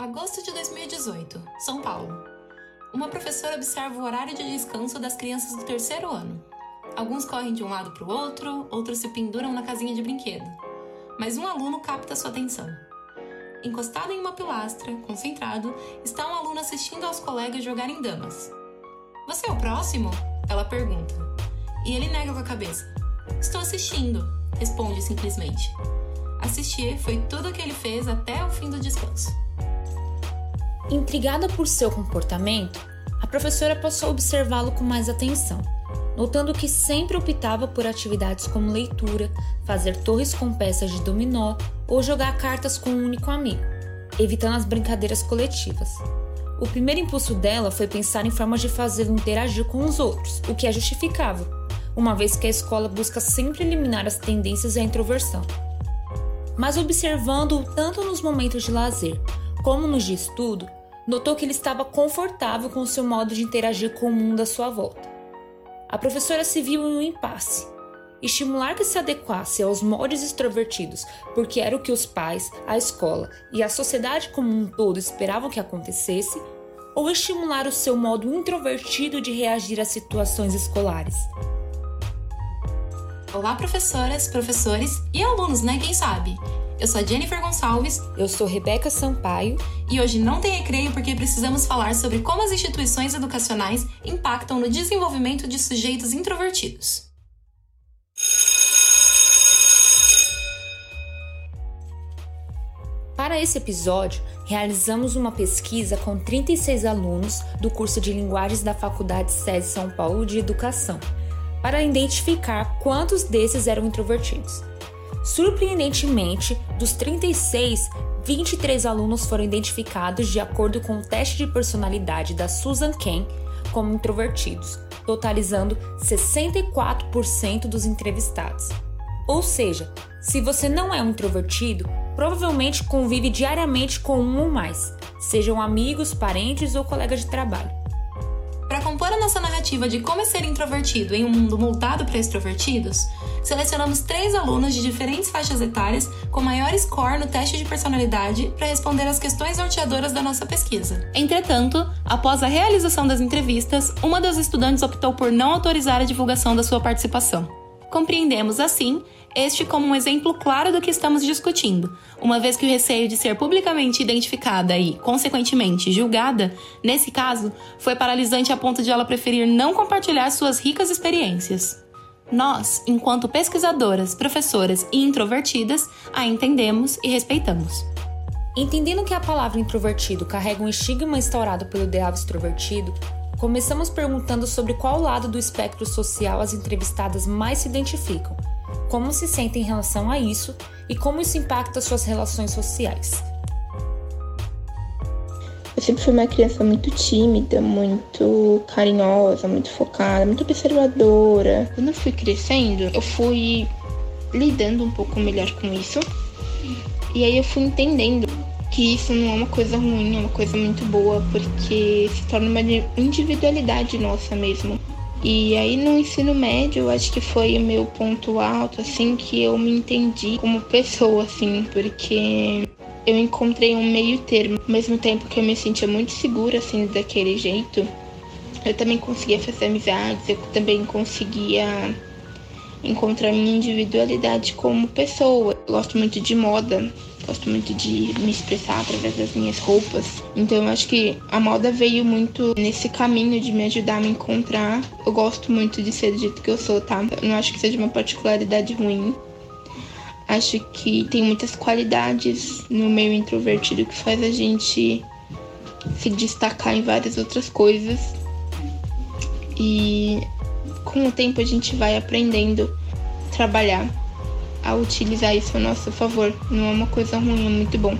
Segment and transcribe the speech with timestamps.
[0.00, 2.24] Agosto de 2018, São Paulo.
[2.90, 6.42] Uma professora observa o horário de descanso das crianças do terceiro ano.
[6.96, 10.46] Alguns correm de um lado para o outro, outros se penduram na casinha de brinquedo.
[11.18, 12.66] Mas um aluno capta sua atenção.
[13.62, 18.50] Encostado em uma pilastra, concentrado, está um aluno assistindo aos colegas jogarem damas.
[19.28, 20.10] Você é o próximo?
[20.48, 21.14] Ela pergunta.
[21.84, 22.86] E ele nega com a cabeça.
[23.38, 24.26] Estou assistindo,
[24.58, 25.70] responde simplesmente.
[26.40, 29.30] Assistir foi tudo o que ele fez até o fim do descanso.
[30.90, 32.84] Intrigada por seu comportamento,
[33.22, 35.62] a professora passou a observá-lo com mais atenção,
[36.16, 39.30] notando que sempre optava por atividades como leitura,
[39.64, 43.62] fazer torres com peças de dominó ou jogar cartas com um único amigo,
[44.18, 45.90] evitando as brincadeiras coletivas.
[46.60, 50.56] O primeiro impulso dela foi pensar em formas de fazê-lo interagir com os outros, o
[50.56, 51.46] que é justificável,
[51.94, 55.42] uma vez que a escola busca sempre eliminar as tendências à introversão.
[56.58, 59.20] Mas observando-o tanto nos momentos de lazer
[59.62, 60.66] como nos de estudo,
[61.06, 64.70] notou que ele estava confortável com seu modo de interagir com o mundo à sua
[64.70, 65.08] volta.
[65.88, 67.66] A professora se viu em um impasse.
[68.22, 73.30] Estimular que se adequasse aos moldes extrovertidos, porque era o que os pais, a escola
[73.52, 76.40] e a sociedade como um todo esperavam que acontecesse,
[76.94, 81.16] ou estimular o seu modo introvertido de reagir às situações escolares.
[83.32, 85.78] Olá, professoras, professores e alunos, né?
[85.82, 86.36] Quem sabe?
[86.80, 88.00] Eu sou a Jennifer Gonçalves.
[88.16, 89.58] Eu sou Rebeca Sampaio.
[89.90, 94.70] E hoje não tem recreio porque precisamos falar sobre como as instituições educacionais impactam no
[94.70, 97.10] desenvolvimento de sujeitos introvertidos.
[103.14, 109.30] Para esse episódio, realizamos uma pesquisa com 36 alunos do curso de Linguagens da Faculdade
[109.30, 110.98] SESI São Paulo de Educação,
[111.60, 114.62] para identificar quantos desses eram introvertidos.
[115.24, 117.88] Surpreendentemente, dos 36,
[118.24, 123.26] 23 alunos foram identificados de acordo com o teste de personalidade da Susan Cain
[123.72, 128.68] como introvertidos, totalizando 64% dos entrevistados.
[129.26, 134.94] Ou seja, se você não é um introvertido, provavelmente convive diariamente com um ou mais,
[135.20, 137.79] sejam amigos, parentes ou colegas de trabalho.
[138.70, 142.16] Para compor a nossa narrativa de como é ser introvertido em um mundo moldado para
[142.16, 143.04] extrovertidos,
[143.42, 148.68] selecionamos três alunos de diferentes faixas etárias com maior score no teste de personalidade para
[148.68, 151.04] responder às questões norteadoras da nossa pesquisa.
[151.16, 156.54] Entretanto, após a realização das entrevistas, uma das estudantes optou por não autorizar a divulgação
[156.54, 157.48] da sua participação.
[157.90, 159.02] Compreendemos, assim,
[159.34, 163.16] este como um exemplo claro do que estamos discutindo, uma vez que o receio de
[163.16, 166.52] ser publicamente identificada e, consequentemente, julgada,
[166.82, 171.82] nesse caso, foi paralisante a ponto de ela preferir não compartilhar suas ricas experiências.
[172.30, 177.84] Nós, enquanto pesquisadoras, professoras e introvertidas, a entendemos e respeitamos.
[178.56, 182.92] Entendendo que a palavra introvertido carrega um estigma instaurado pelo ideal extrovertido,
[183.38, 188.36] começamos perguntando sobre qual lado do espectro social as entrevistadas mais se identificam
[188.90, 190.54] como se sentem em relação a isso
[190.88, 193.22] e como isso impacta suas relações sociais.
[195.76, 201.70] Eu sempre fui uma criança muito tímida, muito carinhosa, muito focada, muito observadora.
[201.74, 203.66] Quando eu fui crescendo, eu fui
[204.34, 206.00] lidando um pouco melhor com isso.
[207.14, 208.28] E aí eu fui entendendo
[208.70, 212.50] que isso não é uma coisa ruim, é uma coisa muito boa, porque se torna
[212.50, 212.60] uma
[212.96, 214.78] individualidade nossa mesmo.
[215.22, 219.42] E aí no ensino médio, eu acho que foi o meu ponto alto, assim, que
[219.42, 222.66] eu me entendi como pessoa, assim, porque
[223.06, 224.58] eu encontrei um meio termo.
[224.66, 227.86] Ao mesmo tempo que eu me sentia muito segura, assim, daquele jeito,
[228.64, 231.94] eu também conseguia fazer amizades, eu também conseguia
[232.82, 235.54] encontrar minha individualidade como pessoa.
[235.66, 236.90] Eu gosto muito de moda,
[237.30, 240.04] gosto muito de me expressar através das minhas roupas.
[240.34, 244.08] Então eu acho que a moda veio muito nesse caminho de me ajudar a me
[244.08, 244.82] encontrar.
[245.06, 247.04] Eu gosto muito de ser do jeito que eu sou, tá?
[247.22, 249.14] Eu não acho que seja uma particularidade ruim.
[250.26, 255.04] Acho que tem muitas qualidades no meio introvertido que faz a gente
[255.98, 258.00] se destacar em várias outras coisas.
[259.56, 260.20] E
[260.84, 262.76] com o tempo a gente vai aprendendo
[263.28, 263.99] a trabalhar
[264.64, 266.32] a utilizar isso a nosso favor.
[266.50, 267.96] Não é uma coisa ruim, é muito bom.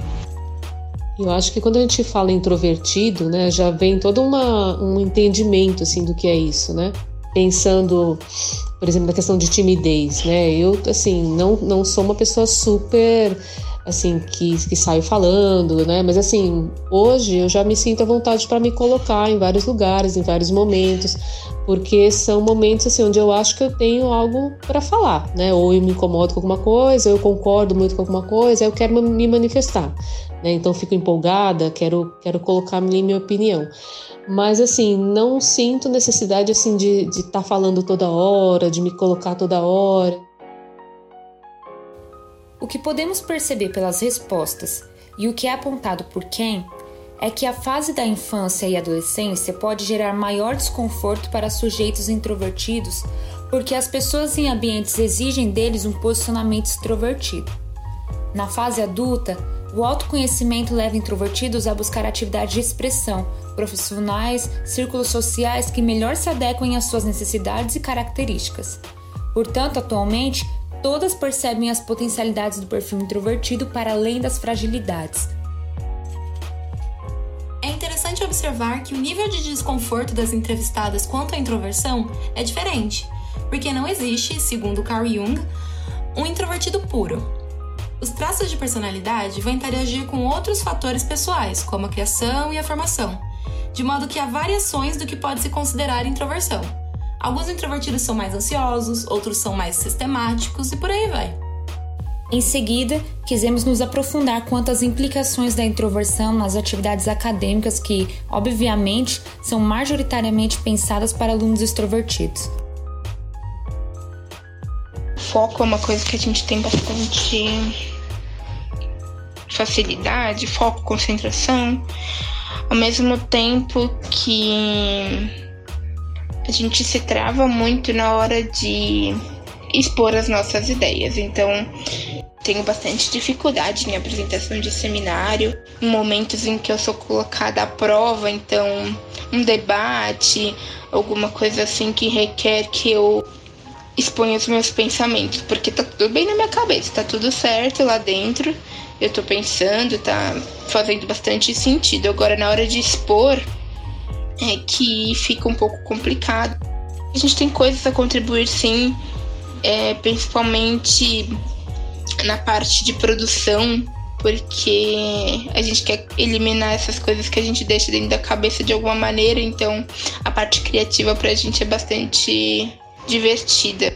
[1.18, 5.82] Eu acho que quando a gente fala introvertido, né, já vem todo uma, um entendimento
[5.82, 6.92] assim do que é isso, né?
[7.34, 8.18] Pensando,
[8.78, 10.50] por exemplo, na questão de timidez, né?
[10.50, 13.36] Eu assim não não sou uma pessoa super
[13.84, 16.02] assim que, que saio falando, né?
[16.02, 20.16] Mas assim, hoje eu já me sinto à vontade para me colocar em vários lugares,
[20.16, 21.16] em vários momentos,
[21.66, 25.52] porque são momentos assim onde eu acho que eu tenho algo para falar, né?
[25.52, 29.00] Ou eu me incomodo com alguma coisa, eu concordo muito com alguma coisa, eu quero
[29.02, 29.94] me manifestar,
[30.42, 30.52] né?
[30.52, 33.66] Então fico empolgada, quero quero colocar ali minha opinião.
[34.28, 39.34] Mas assim, não sinto necessidade assim de estar tá falando toda hora, de me colocar
[39.34, 40.29] toda hora.
[42.60, 44.84] O que podemos perceber pelas respostas
[45.18, 46.64] e o que é apontado por quem
[47.20, 53.02] é que a fase da infância e adolescência pode gerar maior desconforto para sujeitos introvertidos,
[53.50, 57.50] porque as pessoas em ambientes exigem deles um posicionamento extrovertido.
[58.34, 59.36] Na fase adulta,
[59.74, 66.28] o autoconhecimento leva introvertidos a buscar atividades de expressão, profissionais, círculos sociais que melhor se
[66.28, 68.80] adequem às suas necessidades e características.
[69.34, 70.44] Portanto, atualmente,
[70.82, 75.28] todas percebem as potencialidades do perfil introvertido para além das fragilidades.
[77.62, 83.06] É interessante observar que o nível de desconforto das entrevistadas quanto à introversão é diferente,
[83.48, 85.40] porque não existe, segundo Carl Jung,
[86.16, 87.22] um introvertido puro.
[88.00, 92.64] Os traços de personalidade vão interagir com outros fatores pessoais, como a criação e a
[92.64, 93.20] formação,
[93.74, 96.79] de modo que há variações do que pode se considerar introversão.
[97.20, 101.38] Alguns introvertidos são mais ansiosos, outros são mais sistemáticos e por aí vai.
[102.32, 109.20] Em seguida, quisemos nos aprofundar quanto às implicações da introversão nas atividades acadêmicas que, obviamente,
[109.42, 112.48] são majoritariamente pensadas para alunos extrovertidos.
[115.18, 117.90] Foco é uma coisa que a gente tem bastante
[119.48, 121.84] facilidade, foco, concentração,
[122.70, 125.49] ao mesmo tempo que
[126.50, 129.14] a gente se trava muito na hora de
[129.72, 131.16] expor as nossas ideias.
[131.16, 131.48] Então,
[132.42, 137.66] tenho bastante dificuldade em apresentação de seminário, em momentos em que eu sou colocada à
[137.66, 138.66] prova, então
[139.32, 140.54] um debate,
[140.90, 143.24] alguma coisa assim que requer que eu
[143.96, 147.98] exponha os meus pensamentos, porque tá tudo bem na minha cabeça, tá tudo certo lá
[147.98, 148.52] dentro,
[149.00, 150.34] eu tô pensando, tá
[150.66, 152.08] fazendo bastante sentido.
[152.08, 153.38] Agora, na hora de expor,
[154.40, 156.56] é que fica um pouco complicado.
[157.14, 158.94] A gente tem coisas a contribuir, sim,
[159.62, 161.28] é, principalmente
[162.24, 163.84] na parte de produção,
[164.18, 168.72] porque a gente quer eliminar essas coisas que a gente deixa dentro da cabeça de
[168.72, 169.84] alguma maneira, então
[170.24, 172.72] a parte criativa pra gente é bastante
[173.06, 173.94] divertida.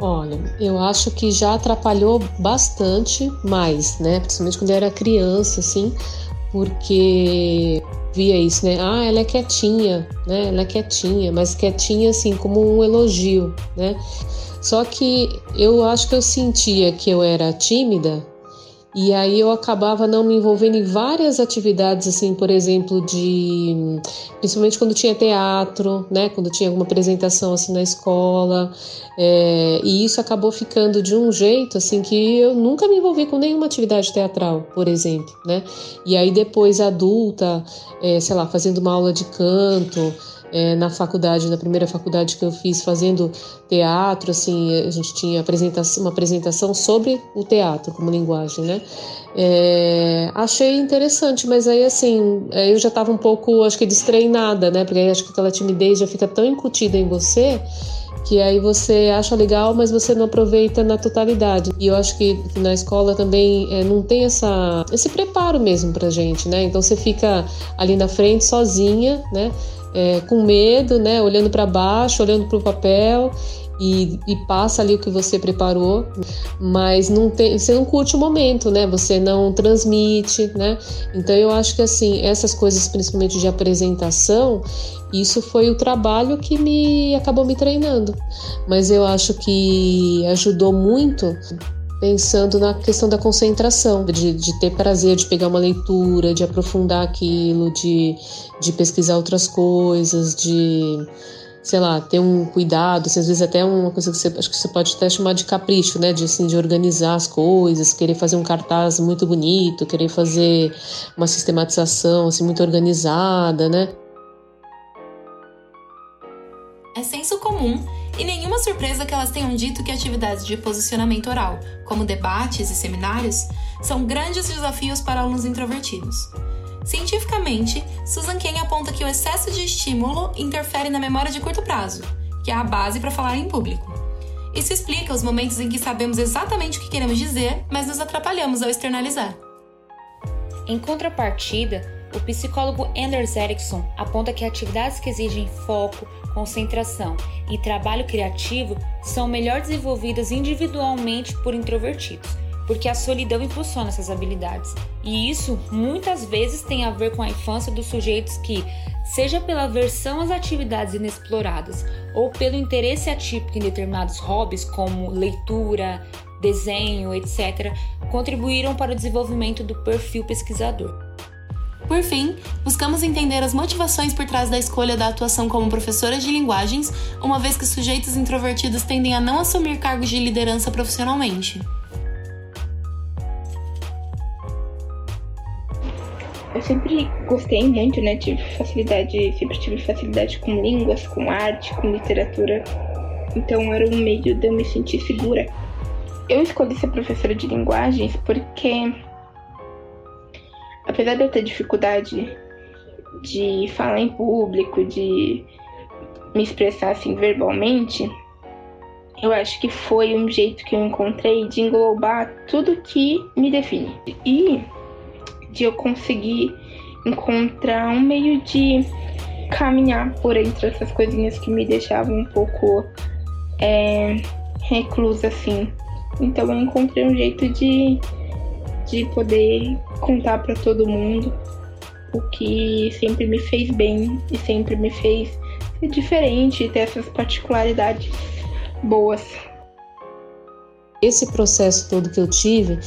[0.00, 4.20] Olha, eu acho que já atrapalhou bastante mais, né?
[4.20, 5.94] Principalmente quando eu era criança, assim,
[6.52, 7.82] porque
[8.14, 8.78] via isso, né?
[8.80, 10.48] Ah, ela é quietinha, né?
[10.48, 13.96] Ela é quietinha, mas quietinha assim como um elogio, né?
[14.60, 18.24] Só que eu acho que eu sentia que eu era tímida
[18.94, 24.00] e aí eu acabava não me envolvendo em várias atividades, assim, por exemplo, de.
[24.38, 26.28] Principalmente quando tinha teatro, né?
[26.28, 28.72] Quando tinha alguma apresentação assim na escola.
[29.18, 33.38] É, e isso acabou ficando de um jeito, assim, que eu nunca me envolvi com
[33.38, 35.64] nenhuma atividade teatral, por exemplo, né?
[36.06, 37.64] E aí depois adulta,
[38.00, 40.14] é, sei lá, fazendo uma aula de canto
[40.54, 43.28] é, na faculdade, na primeira faculdade que eu fiz, fazendo
[43.68, 48.80] teatro, assim, a gente tinha apresentação, uma apresentação sobre o teatro como linguagem, né?
[49.36, 54.84] É, achei interessante, mas aí assim, eu já estava um pouco, acho que destreinada, né?
[54.84, 57.60] Porque aí acho que aquela timidez já fica tão incutida em você
[58.24, 61.70] que aí você acha legal, mas você não aproveita na totalidade.
[61.78, 66.08] E eu acho que na escola também é, não tem essa, esse preparo mesmo pra
[66.08, 66.62] gente, né?
[66.62, 67.44] Então você fica
[67.76, 69.52] ali na frente sozinha, né?
[69.94, 71.22] é, com medo, né?
[71.22, 73.30] Olhando para baixo, olhando para o papel
[73.80, 76.06] e, e, passa ali o que você preparou,
[76.60, 78.86] mas não tem, você não curte o momento, né?
[78.86, 80.78] Você não transmite, né?
[81.14, 84.62] Então eu acho que assim essas coisas, principalmente de apresentação,
[85.12, 88.14] isso foi o trabalho que me acabou me treinando.
[88.68, 91.36] Mas eu acho que ajudou muito
[92.00, 97.02] pensando na questão da concentração, de, de ter prazer de pegar uma leitura, de aprofundar
[97.02, 98.14] aquilo, de,
[98.60, 100.98] de pesquisar outras coisas, de
[101.64, 104.56] sei lá, ter um cuidado, assim, às vezes até uma coisa que você acho que
[104.56, 108.36] você pode até chamar de capricho, né, de assim de organizar as coisas, querer fazer
[108.36, 110.76] um cartaz muito bonito, querer fazer
[111.16, 113.88] uma sistematização assim muito organizada, né?
[116.94, 117.82] É senso comum
[118.18, 122.74] e nenhuma surpresa que elas tenham dito que atividades de posicionamento oral, como debates e
[122.74, 123.48] seminários,
[123.82, 126.28] são grandes desafios para alunos introvertidos.
[126.84, 132.02] Cientificamente, Susan Cain aponta que o excesso de estímulo interfere na memória de curto prazo,
[132.44, 133.92] que é a base para falar em público.
[134.54, 138.62] Isso explica os momentos em que sabemos exatamente o que queremos dizer, mas nos atrapalhamos
[138.62, 139.34] ao externalizar.
[140.66, 141.82] Em contrapartida,
[142.14, 147.16] o psicólogo Anders Ericsson aponta que atividades que exigem foco, concentração
[147.50, 154.74] e trabalho criativo são melhor desenvolvidas individualmente por introvertidos, porque a solidão impulsiona essas habilidades.
[155.02, 158.64] E isso muitas vezes tem a ver com a infância dos sujeitos que,
[159.04, 166.06] seja pela aversão às atividades inexploradas ou pelo interesse atípico em determinados hobbies, como leitura,
[166.40, 167.72] desenho, etc.,
[168.10, 171.14] contribuíram para o desenvolvimento do perfil pesquisador.
[171.86, 176.30] Por fim, buscamos entender as motivações por trás da escolha da atuação como professora de
[176.30, 176.90] linguagens,
[177.20, 181.60] uma vez que sujeitos introvertidos tendem a não assumir cargos de liderança profissionalmente.
[186.64, 188.16] Sempre gostei muito, né?
[188.16, 192.64] Tive facilidade, sempre tive facilidade com línguas, com arte, com literatura.
[193.36, 195.46] Então era um meio de eu me sentir segura.
[196.28, 198.92] Eu escolhi ser professora de linguagens porque
[200.86, 202.36] apesar de eu ter dificuldade
[203.22, 205.44] de falar em público, de
[206.34, 208.10] me expressar assim verbalmente,
[209.22, 213.94] eu acho que foi um jeito que eu encontrei de englobar tudo que me define
[214.24, 214.60] e
[215.54, 216.54] de eu conseguir
[217.06, 218.84] encontrar um meio de
[219.50, 222.84] caminhar por entre essas coisinhas que me deixavam um pouco
[223.60, 224.16] é,
[224.62, 225.72] reclusa assim.
[226.20, 227.98] Então eu encontrei um jeito de
[228.86, 231.32] de poder contar para todo mundo
[232.12, 235.38] o que sempre me fez bem e sempre me fez
[235.80, 238.10] ser diferente e ter essas particularidades
[238.82, 239.24] boas.
[241.04, 242.78] Esse processo todo que eu tive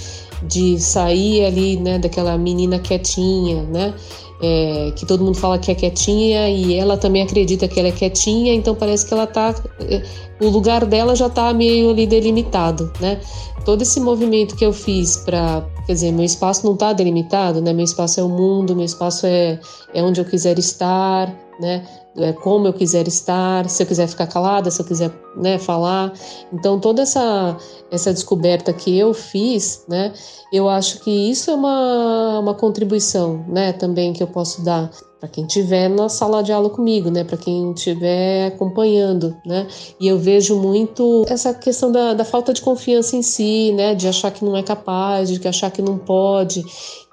[0.43, 3.93] de sair ali, né, daquela menina quietinha, né,
[4.41, 7.91] é, que todo mundo fala que é quietinha e ela também acredita que ela é
[7.91, 9.55] quietinha, então parece que ela tá.
[9.81, 10.03] É,
[10.39, 13.19] o lugar dela já tá meio ali delimitado, né?
[13.65, 15.65] Todo esse movimento que eu fiz para.
[15.87, 17.71] Quer dizer, meu espaço não tá delimitado, né?
[17.71, 19.57] Meu espaço é o mundo, meu espaço é,
[19.93, 21.87] é onde eu quiser estar, né?
[22.17, 26.11] É como eu quiser estar, se eu quiser ficar calada, se eu quiser né, falar.
[26.51, 27.55] Então, toda essa,
[27.89, 30.11] essa descoberta que eu fiz, né,
[30.51, 34.89] eu acho que isso é uma, uma contribuição né, também que eu posso dar
[35.19, 39.67] para quem estiver na sala de aula comigo, né, para quem estiver acompanhando, né,
[39.99, 44.07] e eu vejo muito essa questão da, da falta de confiança em si, né, de
[44.07, 46.63] achar que não é capaz, de achar que não pode,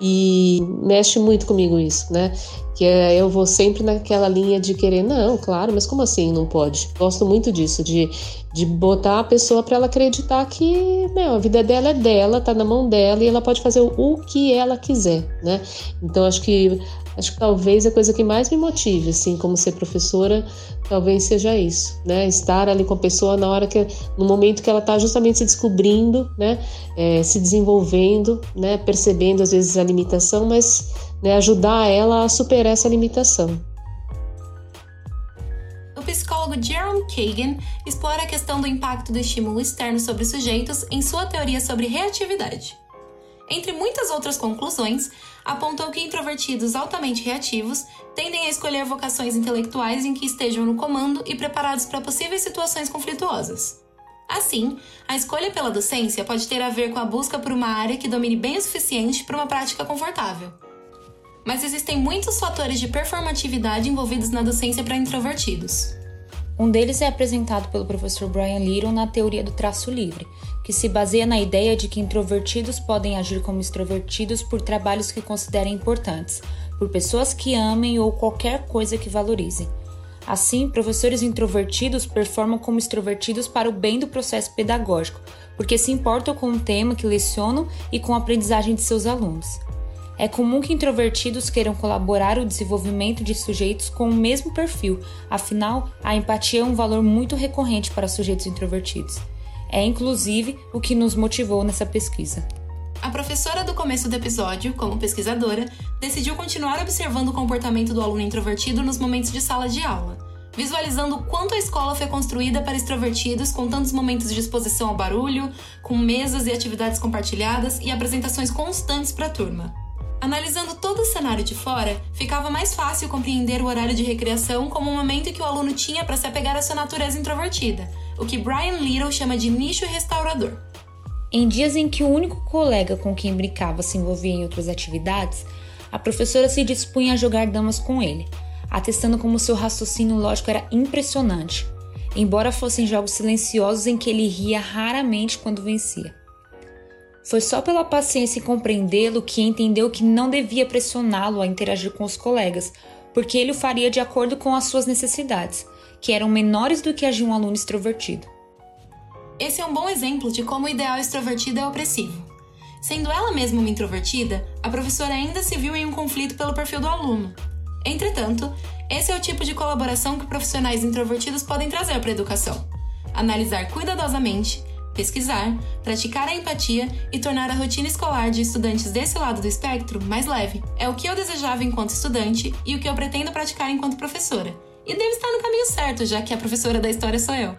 [0.01, 2.33] e mexe muito comigo isso, né,
[2.75, 6.45] que é, eu vou sempre naquela linha de querer, não, claro, mas como assim não
[6.45, 6.91] pode?
[6.99, 8.11] Gosto muito disso, de,
[8.53, 12.53] de botar a pessoa para ela acreditar que meu, a vida dela é dela, tá
[12.53, 15.61] na mão dela e ela pode fazer o que ela quiser, né?
[16.03, 16.81] Então acho que
[17.16, 20.47] acho que talvez a coisa que mais me motive, assim, como ser professora,
[20.88, 22.26] talvez seja isso, né?
[22.26, 23.87] Estar ali com a pessoa na hora que,
[24.18, 26.59] no momento que ela está justamente se descobrindo, né?
[26.97, 28.78] É, se desenvolvendo, né?
[28.78, 30.92] Percebendo às vezes a limitação, mas
[31.23, 33.59] né, ajudar ela a superar essa limitação.
[35.97, 37.56] O psicólogo Jerome Kagan
[37.87, 42.76] explora a questão do impacto do estímulo externo sobre sujeitos em sua teoria sobre reatividade.
[43.49, 45.11] Entre muitas outras conclusões,
[45.45, 47.85] apontou que introvertidos altamente reativos
[48.15, 52.89] tendem a escolher vocações intelectuais em que estejam no comando e preparados para possíveis situações
[52.89, 53.83] conflituosas.
[54.29, 57.99] Assim, a escolha pela docência pode ter a ver com a busca por uma área
[57.99, 60.51] que domine bem o suficiente para uma prática confortável.
[61.45, 65.95] Mas existem muitos fatores de performatividade envolvidos na docência para introvertidos.
[66.59, 70.27] Um deles é apresentado pelo professor Brian Little na teoria do traço livre,
[70.64, 75.21] que se baseia na ideia de que introvertidos podem agir como extrovertidos por trabalhos que
[75.21, 76.40] considerem importantes,
[76.78, 79.68] por pessoas que amem ou qualquer coisa que valorizem.
[80.26, 85.21] Assim, professores introvertidos performam como extrovertidos para o bem do processo pedagógico,
[85.54, 89.61] porque se importam com o tema que lecionam e com a aprendizagem de seus alunos.
[90.16, 95.90] É comum que introvertidos queiram colaborar o desenvolvimento de sujeitos com o mesmo perfil, afinal,
[96.02, 99.21] a empatia é um valor muito recorrente para sujeitos introvertidos.
[99.71, 102.47] É inclusive o que nos motivou nessa pesquisa.
[103.02, 108.23] A professora do começo do episódio, como pesquisadora, decidiu continuar observando o comportamento do aluno
[108.23, 110.16] introvertido nos momentos de sala de aula,
[110.56, 115.52] visualizando quanto a escola foi construída para extrovertidos, com tantos momentos de exposição ao barulho,
[115.83, 119.75] com mesas e atividades compartilhadas e apresentações constantes para a turma.
[120.21, 124.90] Analisando todo o cenário de fora, ficava mais fácil compreender o horário de recreação como
[124.90, 128.38] um momento que o aluno tinha para se apegar à sua natureza introvertida, o que
[128.38, 130.52] Brian Little chama de nicho restaurador.
[131.33, 135.44] Em dias em que o único colega com quem brincava se envolvia em outras atividades,
[135.90, 138.26] a professora se dispunha a jogar damas com ele,
[138.71, 141.66] atestando como seu raciocínio lógico era impressionante.
[142.16, 146.14] embora fossem jogos silenciosos em que ele ria raramente quando vencia.
[147.25, 152.04] Foi só pela paciência em compreendê-lo que entendeu que não devia pressioná-lo a interagir com
[152.04, 152.73] os colegas,
[153.12, 155.66] porque ele o faria de acordo com as suas necessidades,
[156.05, 158.29] que eram menores do que as de um aluno extrovertido.
[159.41, 162.23] Esse é um bom exemplo de como o ideal extrovertido é opressivo.
[162.83, 166.79] Sendo ela mesma uma introvertida, a professora ainda se viu em um conflito pelo perfil
[166.79, 167.35] do aluno.
[167.87, 168.53] Entretanto,
[168.91, 172.69] esse é o tipo de colaboração que profissionais introvertidos podem trazer para a educação.
[173.15, 179.41] Analisar cuidadosamente, pesquisar, praticar a empatia e tornar a rotina escolar de estudantes desse lado
[179.41, 180.63] do espectro mais leve.
[180.79, 184.55] É o que eu desejava enquanto estudante e o que eu pretendo praticar enquanto professora.
[184.87, 187.57] E devo estar no caminho certo, já que a professora da história sou eu.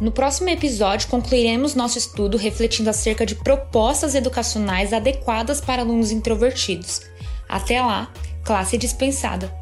[0.00, 7.02] No próximo episódio, concluiremos nosso estudo refletindo acerca de propostas educacionais adequadas para alunos introvertidos.
[7.46, 8.10] Até lá,
[8.42, 9.59] classe dispensada!